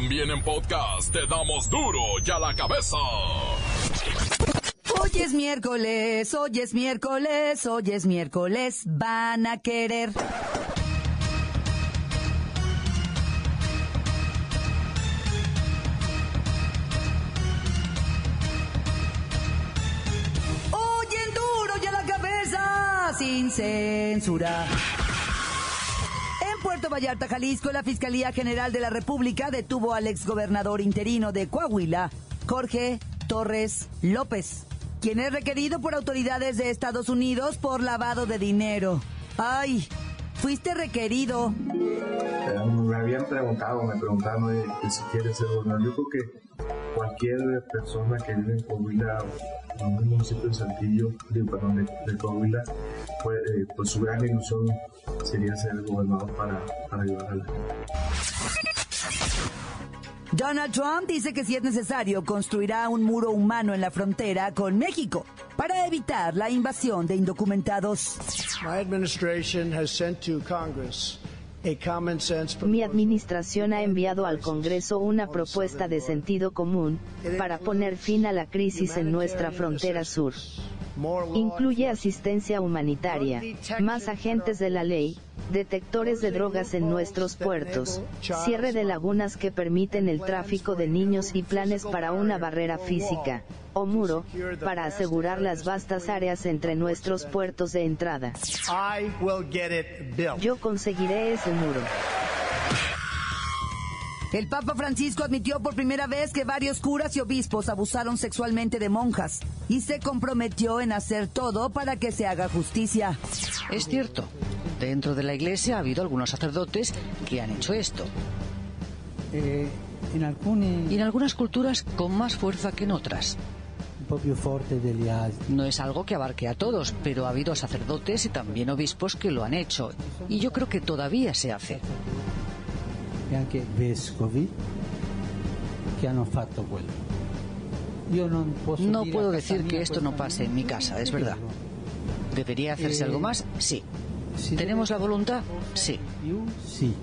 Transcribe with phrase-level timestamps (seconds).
[0.00, 2.96] También en podcast te damos duro y a la cabeza.
[4.96, 10.10] Hoy es miércoles, hoy es miércoles, hoy es miércoles, van a querer.
[20.70, 24.64] Oyen duro y la cabeza, sin censura.
[26.58, 31.46] En Puerto Vallarta, Jalisco, la Fiscalía General de la República detuvo al exgobernador interino de
[31.46, 32.10] Coahuila,
[32.48, 34.66] Jorge Torres López,
[35.00, 39.00] quien es requerido por autoridades de Estados Unidos por lavado de dinero.
[39.36, 39.86] Ay,
[40.34, 41.50] fuiste requerido.
[41.50, 43.94] Me habían preguntado, me
[44.82, 45.84] que si quieres ser gobernador.
[45.84, 46.57] Yo creo que
[46.98, 49.18] cualquier persona que vive en Coahuila
[49.80, 52.62] o en un municipio de Saltillo, digo, perdón, de, de Coahuila,
[53.22, 54.66] pues, eh, pues su gran ilusión
[55.24, 57.62] sería ser gobernador para, para ayudar a la gente.
[60.32, 64.76] Donald Trump dice que si es necesario construirá un muro humano en la frontera con
[64.76, 65.24] México
[65.56, 68.18] para evitar la invasión de indocumentados.
[68.62, 71.18] My administration has sent to Congress
[72.64, 77.00] Mi administración ha enviado al Congreso una propuesta de sentido común
[77.36, 80.34] para poner fin a la crisis en nuestra frontera sur.
[81.34, 83.42] Incluye asistencia humanitaria,
[83.80, 85.16] más agentes de la ley,
[85.50, 91.34] detectores de drogas en nuestros puertos, cierre de lagunas que permiten el tráfico de niños
[91.34, 94.24] y planes para una barrera física, o muro,
[94.62, 98.32] para asegurar las vastas áreas entre nuestros puertos de entrada.
[100.40, 101.80] Yo conseguiré ese muro.
[104.32, 108.90] El Papa Francisco admitió por primera vez que varios curas y obispos abusaron sexualmente de
[108.90, 113.18] monjas y se comprometió en hacer todo para que se haga justicia.
[113.70, 114.24] Es cierto,
[114.80, 116.92] dentro de la iglesia ha habido algunos sacerdotes
[117.26, 118.04] que han hecho esto.
[119.32, 119.68] Eh,
[120.90, 123.38] Y en algunas culturas con más fuerza que en otras.
[125.48, 129.30] No es algo que abarque a todos, pero ha habido sacerdotes y también obispos que
[129.30, 129.90] lo han hecho.
[130.28, 131.80] Y yo creo que todavía se hace.
[133.30, 134.48] E anche vescovi
[136.00, 136.92] che hanno fatto quello.
[138.12, 140.64] Io non posso No dire puedo a casa decir que esto no pase en mi
[140.64, 141.36] casa, es verdad.
[142.34, 143.44] ¿Debería hacerse Eh, algo más?
[143.58, 143.82] Sí.
[144.36, 145.42] Si ¿Tenemos la voluntad?
[145.74, 145.98] Sí.
[146.22, 146.44] più?
[146.66, 146.94] Sì.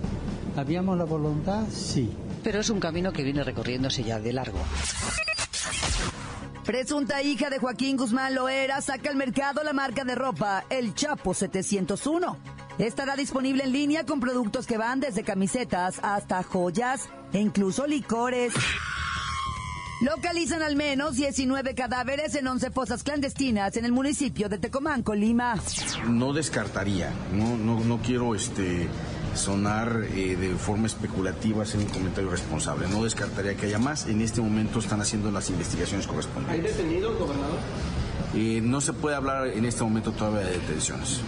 [0.56, 1.66] Abbiamo la volontà?
[1.70, 2.10] Sì.
[2.44, 4.60] Pero es un camino que viene recorriéndose ya de largo.
[6.64, 11.34] Presunta hija de Joaquín Guzmán Loera saca al mercado la marca de ropa El Chapo
[11.34, 12.38] 701.
[12.78, 18.54] Estará disponible en línea con productos que van desde camisetas hasta joyas e incluso licores.
[20.02, 25.56] Localizan al menos 19 cadáveres en 11 fosas clandestinas en el municipio de Tecomán, Colima.
[26.10, 28.90] no descartaría, no, no, no quiero este,
[29.36, 34.20] sonar eh, de forma especulativa, hacer un comentario responsable, no descartaría que haya más, en
[34.20, 36.74] este momento están haciendo las investigaciones correspondientes.
[36.74, 37.60] ¿Hay detenidos, gobernador?
[38.36, 41.22] No se puede hablar en este momento todavía de detenciones.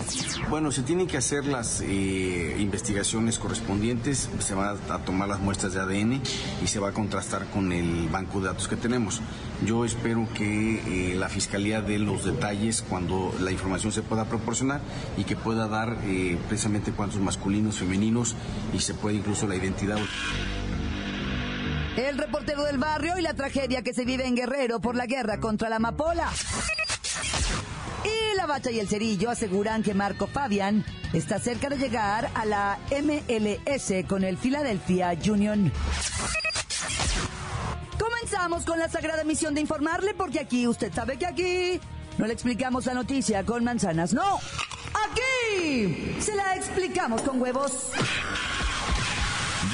[0.49, 5.39] Bueno, se tienen que hacer las eh, investigaciones correspondientes, se van a, a tomar las
[5.39, 6.21] muestras de ADN
[6.63, 9.21] y se va a contrastar con el banco de datos que tenemos.
[9.65, 14.81] Yo espero que eh, la Fiscalía dé los detalles cuando la información se pueda proporcionar
[15.17, 18.35] y que pueda dar eh, precisamente cuántos masculinos, femeninos
[18.73, 19.97] y se puede incluso la identidad.
[21.97, 25.39] El reportero del barrio y la tragedia que se vive en Guerrero por la guerra
[25.39, 26.29] contra la amapola.
[28.47, 34.07] Bacha y el cerillo aseguran que Marco Fabian está cerca de llegar a la MLS
[34.07, 35.71] con el Philadelphia Union.
[37.99, 41.79] Comenzamos con la sagrada misión de informarle porque aquí, usted sabe que aquí
[42.17, 44.39] no le explicamos la noticia con manzanas, no.
[45.09, 47.91] Aquí se la explicamos con huevos.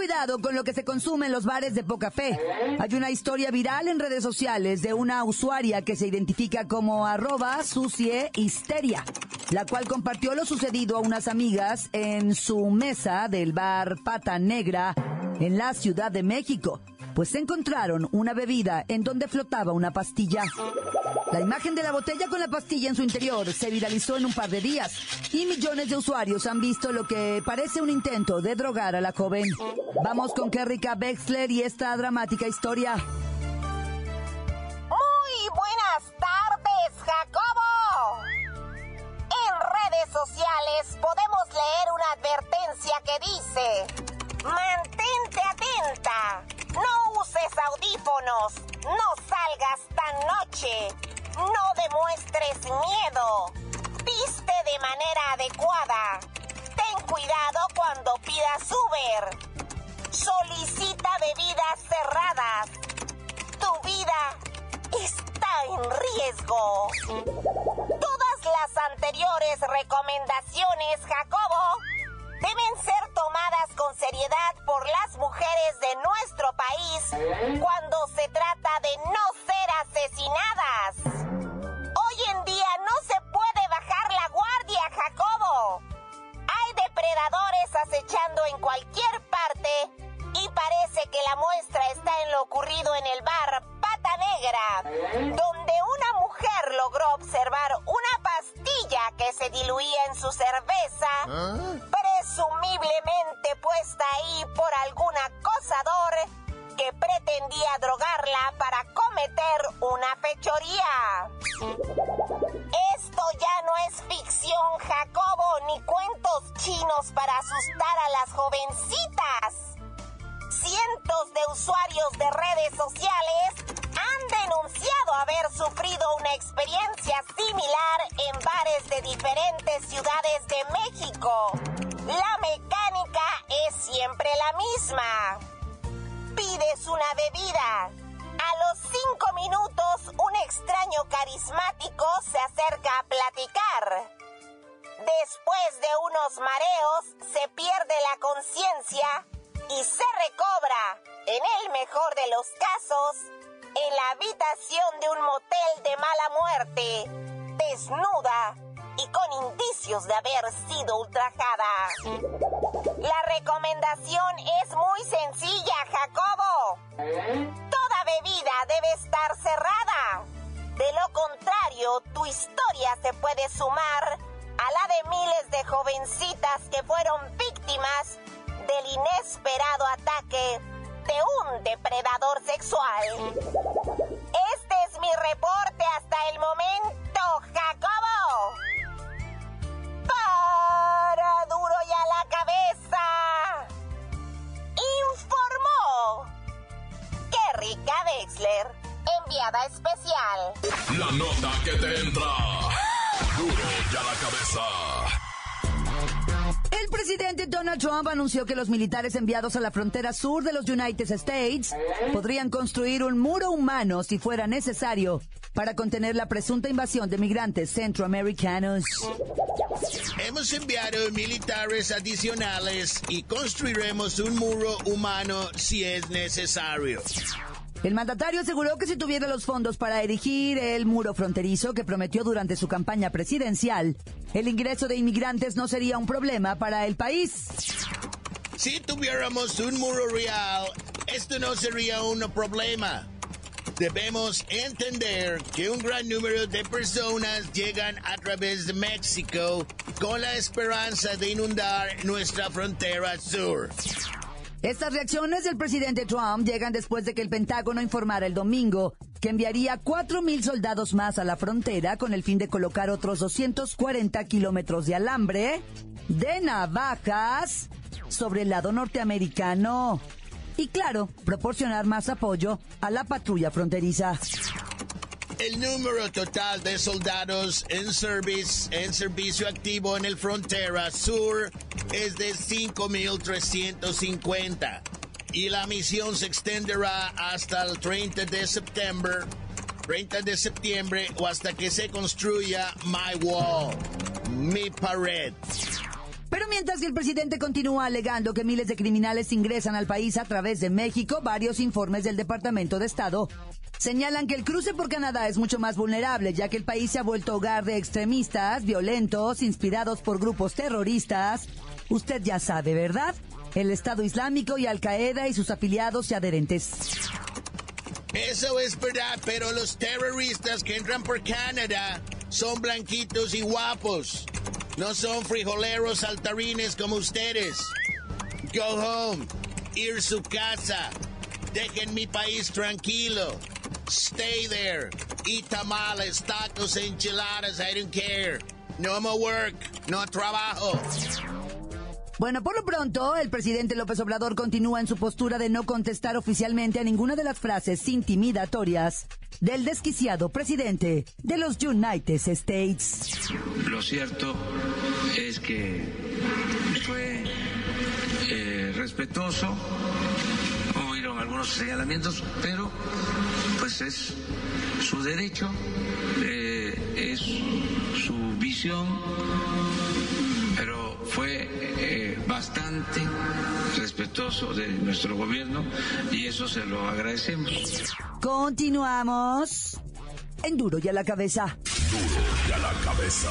[0.00, 2.38] Cuidado con lo que se consume en los bares de poca fe.
[2.78, 7.62] Hay una historia viral en redes sociales de una usuaria que se identifica como arroba
[7.64, 9.04] sucie histeria,
[9.50, 14.94] la cual compartió lo sucedido a unas amigas en su mesa del bar Pata Negra
[15.38, 16.80] en la Ciudad de México.
[17.14, 20.44] Pues encontraron una bebida en donde flotaba una pastilla.
[21.32, 24.32] La imagen de la botella con la pastilla en su interior se viralizó en un
[24.32, 24.92] par de días
[25.32, 29.12] y millones de usuarios han visto lo que parece un intento de drogar a la
[29.12, 29.44] joven.
[30.04, 32.96] Vamos con Kerrika Bexler y esta dramática historia.
[34.88, 38.24] Muy buenas tardes, Jacobo.
[39.22, 43.86] En redes sociales podemos leer una advertencia que dice
[44.42, 46.59] Mantente atenta.
[46.74, 48.54] No uses audífonos.
[48.84, 50.88] No salgas tan noche.
[51.36, 53.52] No demuestres miedo.
[54.04, 56.20] Viste de manera adecuada.
[56.76, 59.38] Ten cuidado cuando pidas Uber.
[60.10, 62.70] Solicita bebidas cerradas.
[63.58, 64.36] Tu vida
[65.02, 66.88] está en riesgo.
[68.00, 71.78] Todas las anteriores recomendaciones, Jacobo,
[72.40, 73.09] deben ser
[73.76, 80.96] con seriedad por las mujeres de nuestro país cuando se trata de no ser asesinadas.
[81.96, 85.82] Hoy en día no se puede bajar la guardia, Jacobo.
[86.36, 89.90] Hay depredadores acechando en cualquier parte
[90.34, 95.36] y parece que la muestra está en lo ocurrido en el bar Pata Negra,
[134.90, 137.84] Pides una bebida.
[137.84, 144.16] A los cinco minutos, un extraño carismático se acerca a platicar.
[144.98, 149.26] Después de unos mareos, se pierde la conciencia
[149.68, 153.16] y se recobra, en el mejor de los casos,
[153.62, 157.04] en la habitación de un motel de mala muerte,
[157.64, 158.56] desnuda
[159.02, 161.88] y con indicios de haber sido ultrajada.
[162.98, 166.78] La recomendación es muy sencilla, Jacobo.
[166.96, 170.24] Toda bebida debe estar cerrada.
[170.76, 176.82] De lo contrario, tu historia se puede sumar a la de miles de jovencitas que
[176.82, 180.60] fueron víctimas del inesperado ataque
[181.06, 183.34] de un depredador sexual.
[184.54, 187.20] Este es mi reporte hasta el momento,
[187.54, 188.69] Jacobo.
[199.24, 200.98] Enviada especial.
[200.98, 202.22] La nota que te entra.
[203.36, 203.54] Duro
[203.92, 204.60] y a la cabeza.
[206.70, 210.68] El presidente Donald Trump anunció que los militares enviados a la frontera sur de los
[210.68, 211.74] United States
[212.12, 215.20] podrían construir un muro humano si fuera necesario
[215.52, 218.84] para contener la presunta invasión de migrantes centroamericanos.
[220.26, 227.02] Hemos enviado militares adicionales y construiremos un muro humano si es necesario.
[227.82, 232.24] El mandatario aseguró que si tuviera los fondos para erigir el muro fronterizo que prometió
[232.24, 233.96] durante su campaña presidencial,
[234.34, 237.46] el ingreso de inmigrantes no sería un problema para el país.
[238.56, 240.66] Si tuviéramos un muro real,
[241.06, 243.08] esto no sería un problema.
[243.78, 249.66] Debemos entender que un gran número de personas llegan a través de México
[249.98, 253.70] con la esperanza de inundar nuestra frontera sur.
[254.62, 259.30] Estas reacciones del presidente Trump llegan después de que el Pentágono informara el domingo que
[259.30, 264.84] enviaría 4.000 soldados más a la frontera con el fin de colocar otros 240 kilómetros
[264.84, 265.62] de alambre
[266.08, 267.70] de navajas
[268.08, 269.98] sobre el lado norteamericano.
[270.58, 274.18] Y claro, proporcionar más apoyo a la patrulla fronteriza.
[275.40, 281.50] El número total de soldados en, service, en servicio activo en el frontera sur
[281.94, 284.82] es de 5.350
[285.32, 289.14] y la misión se extenderá hasta el 30 de septiembre
[289.86, 293.74] 30 de septiembre o hasta que se construya My Wall,
[294.30, 295.32] mi pared.
[296.28, 300.24] Pero mientras que el presidente continúa alegando que miles de criminales ingresan al país a
[300.24, 303.30] través de México, varios informes del Departamento de Estado
[303.80, 307.00] señalan que el cruce por Canadá es mucho más vulnerable, ya que el país se
[307.00, 311.48] ha vuelto hogar de extremistas, violentos, inspirados por grupos terroristas.
[311.88, 313.14] Usted ya sabe, ¿verdad?
[313.54, 316.70] el Estado Islámico y Al Qaeda y sus afiliados y adherentes.
[318.12, 324.26] Eso es verdad, pero los terroristas que entran por Canadá son blanquitos y guapos.
[324.76, 327.58] No son frijoleros saltarines como ustedes.
[328.54, 329.26] Go home.
[329.74, 330.90] Ir su casa.
[331.52, 333.36] Dejen mi país tranquilo.
[333.90, 334.88] Stay there.
[335.26, 337.60] Eat tamales, tacos, enchiladas.
[337.60, 338.38] I don't care.
[338.78, 339.54] No more work.
[339.88, 340.78] No trabajo.
[342.20, 346.16] Bueno, por lo pronto, el presidente López Obrador continúa en su postura de no contestar
[346.16, 349.06] oficialmente a ninguna de las frases intimidatorias
[349.40, 353.30] del desquiciado presidente de los United States.
[353.66, 354.34] Lo cierto
[355.16, 355.82] es que
[356.86, 357.24] fue
[358.28, 359.56] eh, respetuoso,
[361.40, 362.70] algunos señalamientos, pero
[363.58, 364.12] pues es
[364.82, 365.50] su derecho,
[366.22, 367.20] eh, es
[368.04, 368.86] su visión,
[370.54, 373.00] pero fue eh, bastante
[373.78, 375.64] respetuoso de nuestro gobierno
[376.10, 377.54] y eso se lo agradecemos.
[378.20, 379.80] Continuamos
[380.42, 381.56] en Duro y a la cabeza.
[381.90, 383.30] Duro y a la cabeza.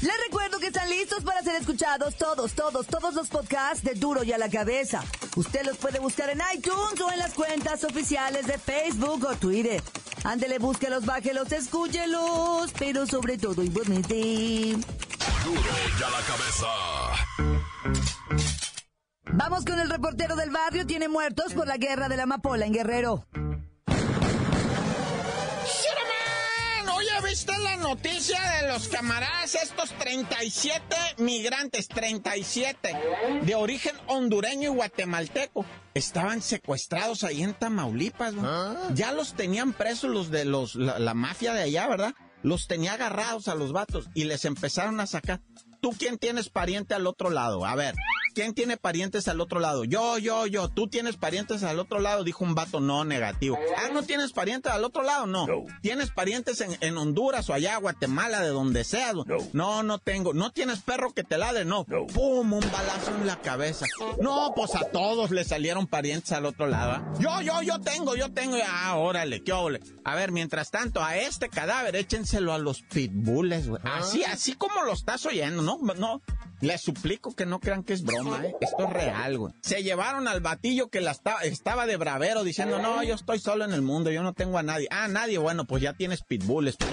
[0.00, 4.22] Les recuerdo que están listos para ser escuchados todos, todos, todos los podcasts de Duro
[4.22, 5.02] y a la cabeza.
[5.34, 9.82] Usted los puede buscar en iTunes o en las cuentas oficiales de Facebook o Twitter.
[10.22, 14.14] Ándele, búsquelos, bájelos, escúchelos, pero sobre todo igualmente.
[15.44, 16.66] Duro y a la cabeza.
[19.32, 20.86] Vamos con el reportero del barrio.
[20.86, 23.24] Tiene muertos por la guerra de la amapola en Guerrero.
[27.28, 32.96] ¿Viste la noticia de los camaradas, estos 37 migrantes, 37,
[33.42, 35.64] de origen hondureño y guatemalteco?
[35.94, 38.94] Estaban secuestrados ahí en Tamaulipas, ¿no?
[38.94, 42.14] Ya los tenían presos los de los, la, la mafia de allá, ¿verdad?
[42.42, 45.40] Los tenía agarrados a los vatos y les empezaron a sacar.
[45.80, 47.64] ¿Tú quién tienes pariente al otro lado?
[47.66, 47.94] A ver,
[48.38, 49.82] ¿quién tiene parientes al otro lado?
[49.82, 50.68] Yo, yo, yo.
[50.68, 52.22] ¿Tú tienes parientes al otro lado?
[52.22, 53.58] Dijo un vato no negativo.
[53.76, 55.26] Ah, ¿no tienes parientes al otro lado?
[55.26, 55.48] No.
[55.82, 59.12] ¿Tienes parientes en, en, Honduras o allá, Guatemala, de donde sea?
[59.12, 59.24] No.
[59.52, 60.34] no, no tengo.
[60.34, 61.64] ¿No tienes perro que te ladre?
[61.64, 61.84] No.
[61.84, 62.52] ¡Pum!
[62.52, 63.86] Un balazo en la cabeza.
[64.20, 66.94] No, pues a todos le salieron parientes al otro lado.
[66.94, 67.18] ¿eh?
[67.18, 68.56] Yo, yo, yo tengo, yo tengo.
[68.64, 69.80] Ah, órale, qué óvole.
[70.04, 73.82] A ver, mientras tanto, a este cadáver échenselo a los pitbulls, güey.
[73.82, 75.80] Así, así como lo estás oyendo, ¿no?
[75.96, 76.22] No,
[76.60, 78.54] les suplico que no crean que es broma, ¿eh?
[78.60, 79.54] Esto es real, güey.
[79.62, 83.64] Se llevaron al batillo que la estaba, estaba de bravero diciendo, no, yo estoy solo
[83.64, 84.88] en el mundo, yo no tengo a nadie.
[84.90, 86.76] Ah, nadie, bueno, pues ya tienes pitbulls.
[86.76, 86.88] ¡Pum!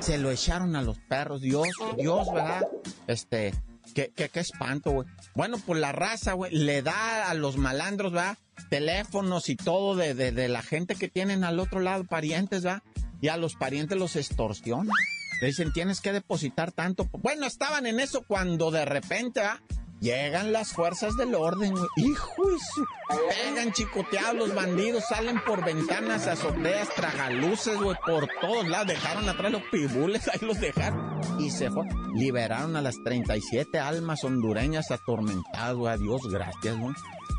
[0.00, 1.40] Se lo echaron a los perros.
[1.40, 2.66] Dios, Dios, ¿verdad?
[3.06, 3.54] Este,
[3.94, 5.08] qué, qué, qué espanto, güey.
[5.34, 8.36] Bueno, pues la raza, güey, le da a los malandros, ¿verdad?
[8.70, 12.82] Teléfonos y todo de, de, de la gente que tienen al otro lado, parientes, ¿verdad?
[13.20, 14.94] Y a los parientes los extorsionan.
[15.40, 17.08] Le dicen, tienes que depositar tanto.
[17.12, 19.60] Bueno, estaban en eso cuando de repente, ¿ah?
[20.00, 21.88] Llegan las fuerzas del orden, güey.
[21.96, 22.32] Hijo
[22.72, 22.84] su...
[23.28, 28.86] Pegan chicoteados los bandidos, salen por ventanas, azoteas, tragaluces, güey, por todos lados.
[28.86, 31.20] Dejaron atrás los pibules, ahí los dejaron.
[31.40, 31.84] Y se fue.
[32.14, 35.92] Liberaron a las 37 almas hondureñas atormentadas, güey.
[35.92, 36.94] Adiós, gracias, güey.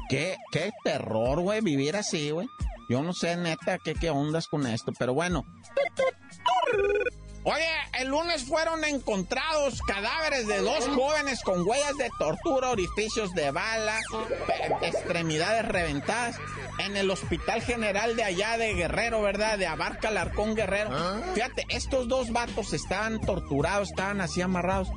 [0.10, 2.48] Qué, qué terror, güey, vivir así, güey.
[2.90, 5.46] Yo no sé, neta, qué, qué ondas con esto, pero bueno.
[7.44, 7.66] Oye,
[8.00, 13.98] el lunes fueron encontrados cadáveres de dos jóvenes con huellas de tortura, orificios de bala,
[14.82, 16.38] extremidades reventadas
[16.80, 19.58] en el Hospital General de allá de Guerrero, ¿verdad?
[19.58, 20.92] De Abarca Larcón Guerrero.
[21.34, 24.90] Fíjate, estos dos vatos estaban torturados, estaban así amarrados.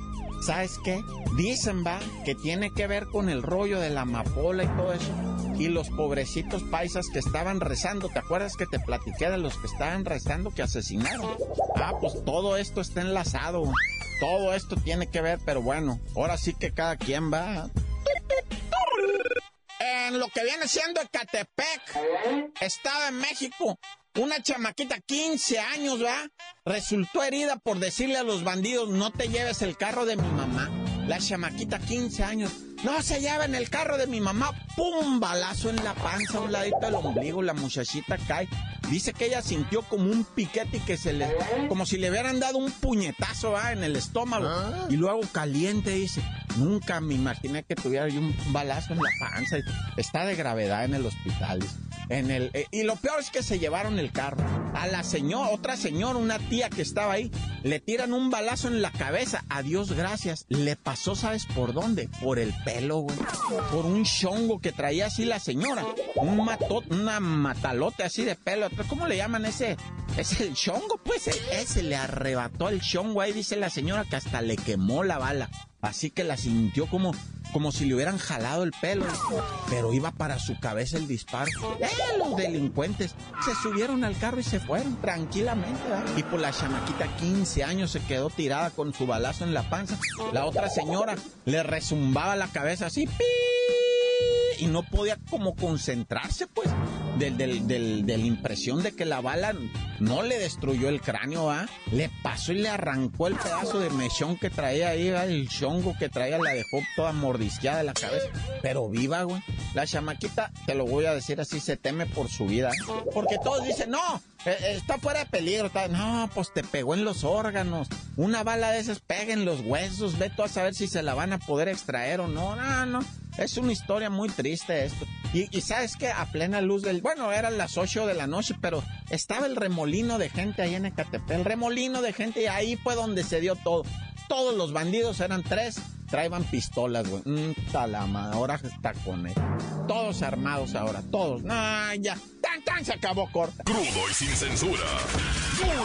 [0.44, 1.00] ¿Sabes qué?
[1.36, 5.31] Dicen, va, que tiene que ver con el rollo de la amapola y todo eso.
[5.62, 9.68] Y los pobrecitos paisas que estaban rezando, ¿te acuerdas que te platiqué de los que
[9.68, 11.36] estaban rezando que asesinaron?
[11.76, 13.72] Ah, pues todo esto está enlazado.
[14.18, 17.70] Todo esto tiene que ver, pero bueno, ahora sí que cada quien va.
[19.78, 21.80] En lo que viene siendo Ecatepec,
[22.60, 23.78] Estado de México,
[24.16, 26.28] una chamaquita, 15 años, ¿verdad?
[26.64, 30.72] Resultó herida por decirle a los bandidos, no te lleves el carro de mi mamá.
[31.06, 32.50] La chamaquita, 15 años.
[32.82, 34.50] No se lleven el carro de mi mamá.
[34.76, 35.20] ¡Pum!
[35.20, 37.42] Balazo en la panza, a un ladito del ombligo.
[37.42, 38.48] La muchachita cae.
[38.90, 41.28] Dice que ella sintió como un piquete y que se le.
[41.68, 44.48] como si le hubieran dado un puñetazo en el estómago.
[44.48, 44.86] Ah.
[44.90, 46.22] Y luego caliente, dice.
[46.56, 49.56] Nunca me imaginé que tuviera yo un balazo en la panza.
[49.96, 51.60] Está de gravedad en el hospital.
[52.12, 52.50] En el...
[52.52, 54.44] Eh, y lo peor es que se llevaron el carro.
[54.74, 57.30] A la señora, otra señora, una tía que estaba ahí,
[57.62, 59.44] le tiran un balazo en la cabeza.
[59.48, 60.46] Adiós, gracias.
[60.48, 62.08] Le pasó, ¿sabes por dónde?
[62.20, 63.16] Por el pelo, güey.
[63.70, 65.84] Por un chongo que traía así la señora.
[66.16, 68.68] Un matot, una matalote así de pelo.
[68.88, 69.76] ¿Cómo le llaman ese?
[70.16, 71.28] Es el chongo, pues.
[71.52, 73.20] Ese le arrebató el chongo.
[73.20, 75.50] Ahí dice la señora que hasta le quemó la bala.
[75.80, 77.12] Así que la sintió como,
[77.52, 79.04] como si le hubieran jalado el pelo.
[79.68, 81.50] Pero iba para su cabeza el disparo.
[81.80, 83.14] ¡Eh, los delincuentes!
[83.44, 85.80] Se subieron al carro y se fueron tranquilamente.
[86.16, 89.98] Y por la chamaquita, 15 años, se quedó tirada con su balazo en la panza.
[90.32, 93.06] La otra señora le resumbaba la cabeza así.
[93.06, 93.24] ¡Pi!
[94.62, 96.68] y no podía como concentrarse, pues,
[97.18, 99.54] de, la impresión de que la bala
[100.00, 101.66] no le destruyó el cráneo, ¿ah?
[101.90, 106.08] Le pasó y le arrancó el pedazo de mechón que traía ahí, el chongo que
[106.08, 108.26] traía, la dejó toda mordisqueada la cabeza.
[108.62, 109.42] Pero viva, güey.
[109.74, 112.70] La chamaquita, te lo voy a decir así, se teme por su vida.
[113.12, 115.70] Porque todos dicen, no, eh, eh, está fuera de peligro.
[115.90, 117.88] No, pues te pegó en los órganos.
[118.16, 120.18] Una bala de esas pega en los huesos.
[120.18, 122.56] Ve tú a saber si se la van a poder extraer o no.
[122.56, 123.00] No, no.
[123.38, 125.06] Es una historia muy triste esto.
[125.32, 127.00] Y, sabes que a plena luz del...
[127.00, 130.86] Bueno, eran las 8 de la noche, pero estaba el remolino de gente ahí en
[130.86, 131.30] Ecatepec.
[131.30, 133.84] El remolino de gente y ahí fue donde se dio todo.
[134.28, 135.80] Todos los bandidos eran tres.
[136.10, 137.22] Traían pistolas, güey.
[137.24, 139.34] Mm, talama, ahora está con él.
[139.88, 141.42] Todos armados ahora, todos.
[141.42, 141.54] No,
[141.94, 142.18] ya.
[142.42, 143.64] Tan, tan, se acabó corta.
[143.64, 144.82] Crudo y sin censura.
[145.56, 145.84] Duro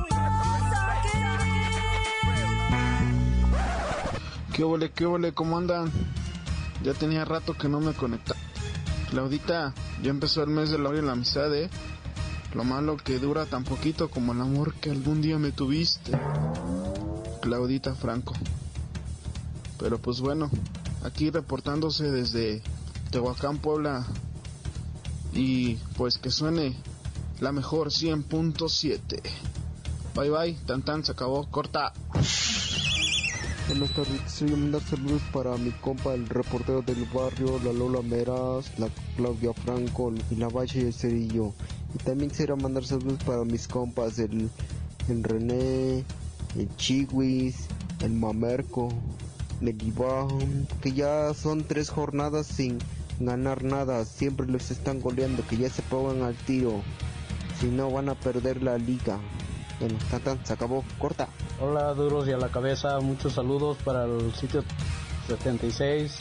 [4.53, 5.89] ¿Qué ole, qué ole, cómo andan?
[6.83, 8.39] Ya tenía rato que no me conectaba.
[9.09, 11.69] Claudita, ya empezó el mes de la y la amistad, ¿eh?
[12.53, 16.11] Lo malo que dura tan poquito como el amor que algún día me tuviste.
[17.41, 18.33] Claudita Franco.
[19.79, 20.49] Pero pues bueno,
[21.03, 22.61] aquí reportándose desde
[23.09, 24.05] Tehuacán, Puebla.
[25.33, 26.75] Y pues que suene
[27.39, 29.21] la mejor 100.7.
[30.13, 31.93] Bye bye, tan tan, se acabó, corta.
[33.71, 38.77] Buenas tardes, a mandar saludos para mi compa, el reportero del barrio, la Lola Meras,
[38.77, 41.53] la Claudia Franco y la Valle y el Cerillo.
[41.95, 44.49] Y también quisiera mandar saludos para mis compas, el,
[45.07, 46.03] el René,
[46.57, 47.67] el Chiwis,
[48.01, 48.89] el Mamerco,
[49.61, 52.77] el Iván, que ya son tres jornadas sin
[53.21, 56.81] ganar nada, siempre los están goleando, que ya se pongan al tiro,
[57.61, 59.17] si no van a perder la liga.
[59.81, 61.27] Bueno, tan, se acabó, corta.
[61.59, 64.63] Hola, duros y a la cabeza, muchos saludos para el sitio
[65.27, 66.19] 76.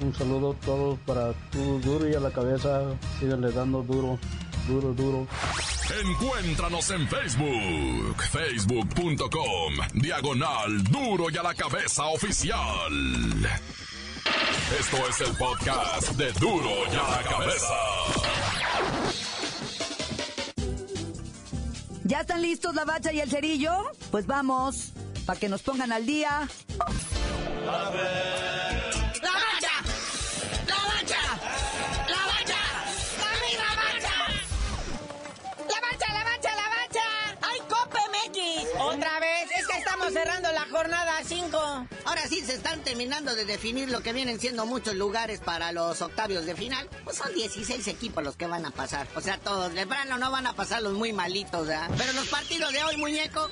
[0.00, 2.82] Un saludo a todos para tu duro y a la cabeza,
[3.18, 4.16] síganle dando duro,
[4.68, 5.26] duro, duro.
[6.04, 12.92] Encuéntranos en Facebook, facebook.com, diagonal duro y a la cabeza oficial.
[14.78, 18.33] Esto es el podcast de duro y a la cabeza.
[22.06, 23.90] ¿Ya están listos la bacha y el cerillo?
[24.10, 24.92] Pues vamos,
[25.24, 26.46] para que nos pongan al día.
[27.64, 27.96] ¡La bacha!
[29.22, 29.32] ¡La
[30.84, 31.16] bacha!
[32.06, 32.58] ¡La bacha!
[33.32, 34.16] ¡Arriba, bacha!
[35.60, 37.06] ¡La bacha, la bacha, la bacha!
[37.40, 38.36] ¡Ay, Cope MX!
[38.80, 39.50] ¡Otra vez!
[39.58, 41.43] Es que estamos cerrando la jornada 5.
[42.24, 46.00] Ahora sí se están terminando de definir lo que vienen siendo muchos lugares para los
[46.00, 46.88] octavios de final.
[47.04, 49.06] Pues son 16 equipos los que van a pasar.
[49.14, 51.90] O sea, todos de plano no van a pasar los muy malitos, ¿verdad?
[51.98, 53.50] Pero los partidos de hoy, muñeco,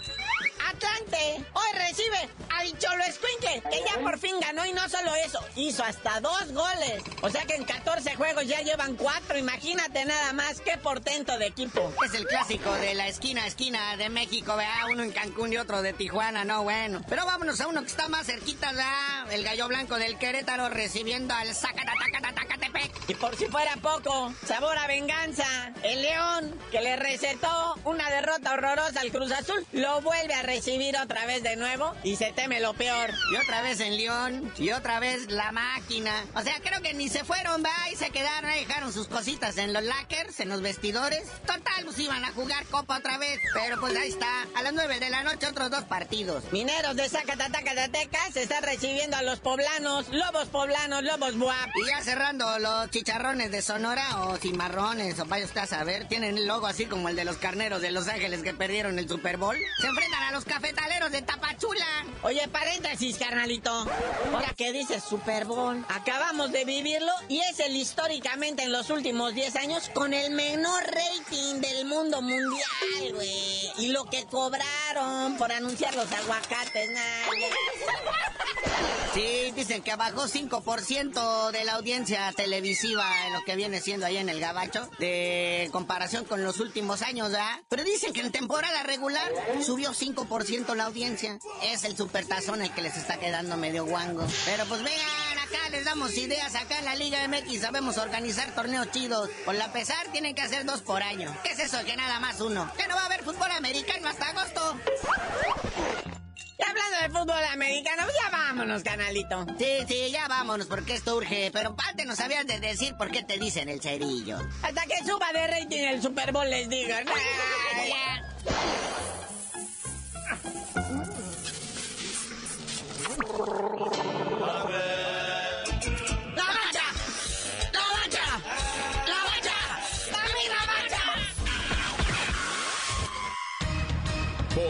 [1.55, 5.85] Hoy recibe al Cholo Escuincle, que ya por fin ganó y no solo eso, hizo
[5.85, 7.03] hasta dos goles.
[7.21, 11.47] O sea que en 14 juegos ya llevan cuatro, imagínate nada más, qué portento de
[11.47, 11.93] equipo.
[12.05, 15.59] Es el clásico de la esquina a esquina de México, vea, uno en Cancún y
[15.59, 17.03] otro de Tijuana, no bueno.
[17.09, 19.33] Pero vámonos a uno que está más cerquita, ¿verdad?
[19.33, 22.52] El gallo blanco del Querétaro recibiendo al Ecatepec.
[23.09, 25.45] Y por si fuera poco, sabor a venganza.
[25.83, 30.97] El León, que le recetó una derrota horrorosa al Cruz Azul, lo vuelve a recibir
[30.97, 33.11] otra vez de nuevo y se teme lo peor.
[33.33, 36.13] Y otra vez en León, y otra vez la máquina.
[36.35, 39.73] O sea, creo que ni se fueron, va, y se quedaron, dejaron sus cositas en
[39.73, 41.29] los lockers, en los vestidores.
[41.47, 43.41] Total, pues iban a jugar copa otra vez.
[43.53, 46.45] Pero pues ahí está, a las 9 de la noche otros dos partidos.
[46.53, 51.69] Mineros de Zacatatacateca se están recibiendo a los poblanos, lobos poblanos, lobos buap.
[51.77, 56.39] Y ya cerrando los chicharrones de Sonora o cimarrones, o vaya usted a saber, tienen
[56.39, 59.37] el logo así como el de los carneros de Los Ángeles que perdieron el Super
[59.37, 59.57] Bowl.
[59.81, 61.85] Se enfrentan a los cafetaleros de Tapachula.
[62.23, 63.71] Oye, paréntesis, carnalito.
[64.33, 69.35] Ahora que dices Super Bowl, acabamos de vivirlo y es el históricamente en los últimos
[69.35, 73.73] 10 años con el menor rating del mundo mundial, güey.
[73.79, 77.27] Y lo que cobraron por anunciar los aguacates, nada.
[79.15, 84.19] Sí, dicen que bajó 5% de la audiencia televisiva en lo que viene siendo ahí
[84.19, 87.61] en el Gabacho, de comparación con los últimos años, ¿verdad?
[87.69, 89.31] Pero dicen que en temporada regular
[89.65, 91.39] subió 5% la audiencia.
[91.63, 94.27] Es el supertazón el que les está quedando medio guango.
[94.45, 96.55] Pero pues vean, acá les damos ideas.
[96.55, 99.31] Acá en la Liga MX sabemos organizar torneos chidos.
[99.45, 101.35] Por la pesar tienen que hacer dos por año.
[101.43, 102.71] ¿Qué es eso que nada más uno?
[102.77, 104.79] Que no va a haber fútbol americano hasta agosto.
[106.69, 109.47] Hablando de fútbol americano, ya vámonos, canalito.
[109.59, 111.51] Sí, sí, ya vámonos, porque esto urge.
[111.53, 114.39] Pero antes nos sabías de decir por qué te dicen el cerillo.
[114.63, 116.95] Hasta que suba de rating el Super Bowl les digo.